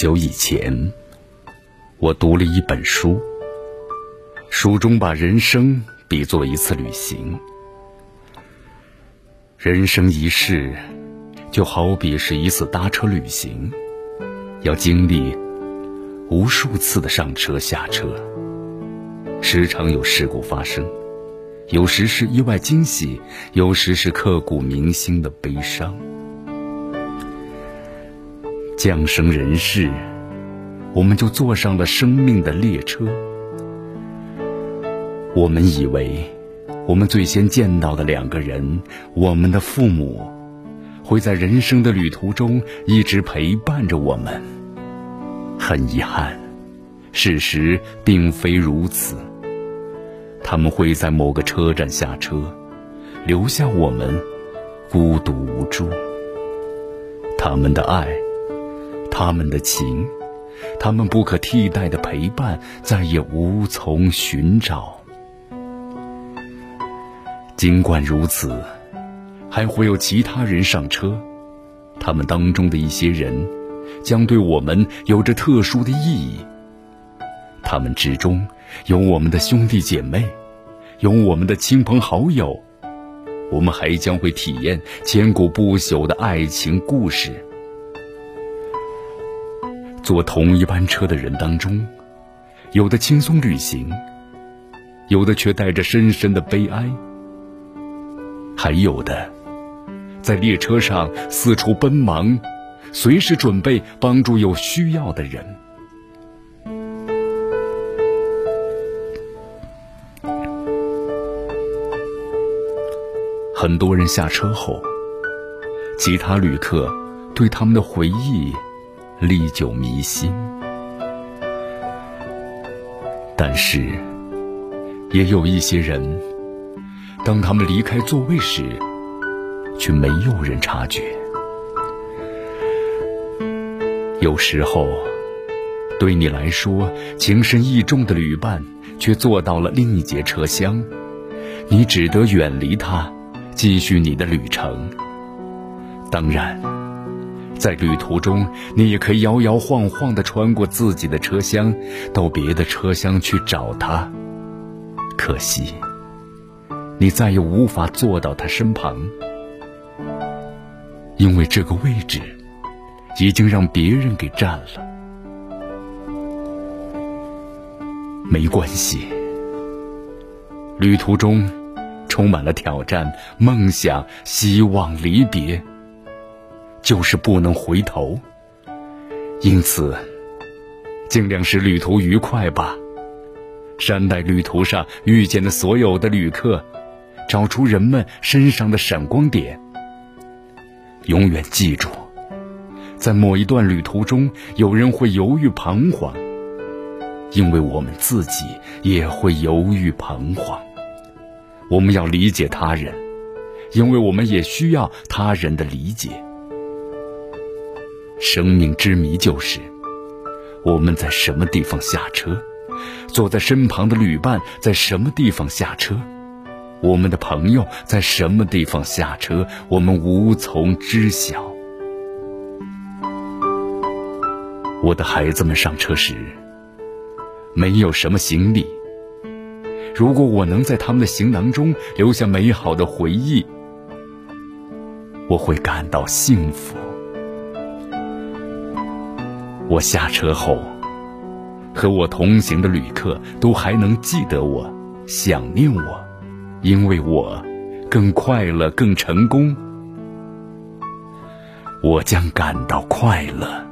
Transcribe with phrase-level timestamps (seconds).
[0.00, 0.94] 久以前，
[1.98, 3.20] 我读了一本书，
[4.48, 7.38] 书中把人生比作一次旅行。
[9.58, 10.74] 人生一世，
[11.50, 13.70] 就好比是一次搭车旅行，
[14.62, 15.36] 要经历
[16.30, 18.08] 无数次的上车下车，
[19.42, 20.82] 时常有事故发生，
[21.68, 23.20] 有时是意外惊喜，
[23.52, 25.94] 有时是刻骨铭心的悲伤。
[28.80, 29.90] 降生人世，
[30.94, 33.04] 我们就坐上了生命的列车。
[35.34, 36.24] 我们以为，
[36.86, 38.80] 我们最先见到的两个人，
[39.12, 40.26] 我们的父母，
[41.04, 44.40] 会在人生的旅途中一直陪伴着我们。
[45.58, 46.40] 很遗憾，
[47.12, 49.14] 事实并非如此。
[50.42, 52.50] 他们会在某个车站下车，
[53.26, 54.18] 留下我们
[54.90, 55.86] 孤独无助。
[57.36, 58.08] 他们的爱。
[59.22, 60.08] 他们的情，
[60.80, 64.98] 他们不可替代的陪伴，再也无从寻找。
[67.54, 68.58] 尽管如此，
[69.50, 71.20] 还会有其他人上车，
[72.00, 73.46] 他们当中的一些人，
[74.02, 76.38] 将对我们有着特殊的意义。
[77.62, 78.48] 他们之中
[78.86, 80.26] 有我们的兄弟姐妹，
[81.00, 82.58] 有我们的亲朋好友，
[83.52, 87.44] 我们还将会体验千古不朽的爱情故事。
[90.10, 91.86] 坐同一班车的人当中，
[92.72, 93.88] 有的轻松旅行，
[95.06, 96.90] 有的却带着深深的悲哀，
[98.56, 99.30] 还有的
[100.20, 102.36] 在列车上四处奔忙，
[102.90, 105.46] 随时准备帮助有需要的人。
[113.54, 114.82] 很多人下车后，
[116.00, 116.92] 其他旅客
[117.32, 118.52] 对他们的回忆。
[119.20, 120.32] 历久弥新，
[123.36, 123.86] 但是
[125.10, 126.18] 也有一些人，
[127.22, 128.62] 当他们离开座位时，
[129.78, 131.02] 却没有人察觉。
[134.22, 134.88] 有时候，
[135.98, 138.64] 对你来说情深意重的旅伴，
[138.98, 140.82] 却坐到了另一节车厢，
[141.68, 143.12] 你只得远离他，
[143.54, 144.88] 继续你的旅程。
[146.10, 146.89] 当然。
[147.60, 151.74] 在旅途中，你也可以摇摇晃晃地穿过自己的车厢，
[152.14, 154.10] 到别的车厢去找他。
[155.18, 155.74] 可惜，
[156.96, 158.96] 你再也无法坐到他身旁，
[161.18, 162.18] 因为这个位置
[163.20, 164.88] 已经让别人给占了。
[168.24, 169.06] 没关系，
[170.78, 171.46] 旅途中
[172.08, 175.62] 充满了挑战、梦想、希望、离别。
[176.82, 178.18] 就是不能回头，
[179.40, 179.96] 因此，
[181.08, 182.76] 尽量使旅途愉快吧。
[183.78, 186.64] 善待旅途上遇见的所有的旅客，
[187.28, 189.58] 找出人们身上的闪光点。
[191.06, 191.88] 永远记住，
[192.96, 196.14] 在某一段旅途中，有人会犹豫彷徨，
[197.32, 198.44] 因为我们自己
[198.82, 200.60] 也会犹豫彷徨。
[201.70, 202.94] 我们要理解他人，
[203.72, 206.10] 因为我们也需要他人的理解。
[208.20, 209.58] 生命之谜就是：
[210.62, 212.36] 我们在什么地方下车，
[213.08, 215.98] 坐在身旁的旅伴在什么地方下车，
[216.82, 221.50] 我们的朋友在什么地方下车，我们无从知晓。
[224.82, 226.14] 我的孩子们上车时，
[227.54, 228.66] 没有什么行李。
[229.94, 233.46] 如果我能在他们的行囊中留下美好的回忆，
[235.26, 236.76] 我会感到幸福。
[239.70, 240.58] 我下车后，
[241.72, 244.68] 和我同行的旅客都还能记得我，
[245.06, 246.04] 想念我，
[246.60, 247.40] 因为我
[247.88, 249.54] 更快乐、更成功，
[251.84, 253.69] 我将感到快乐。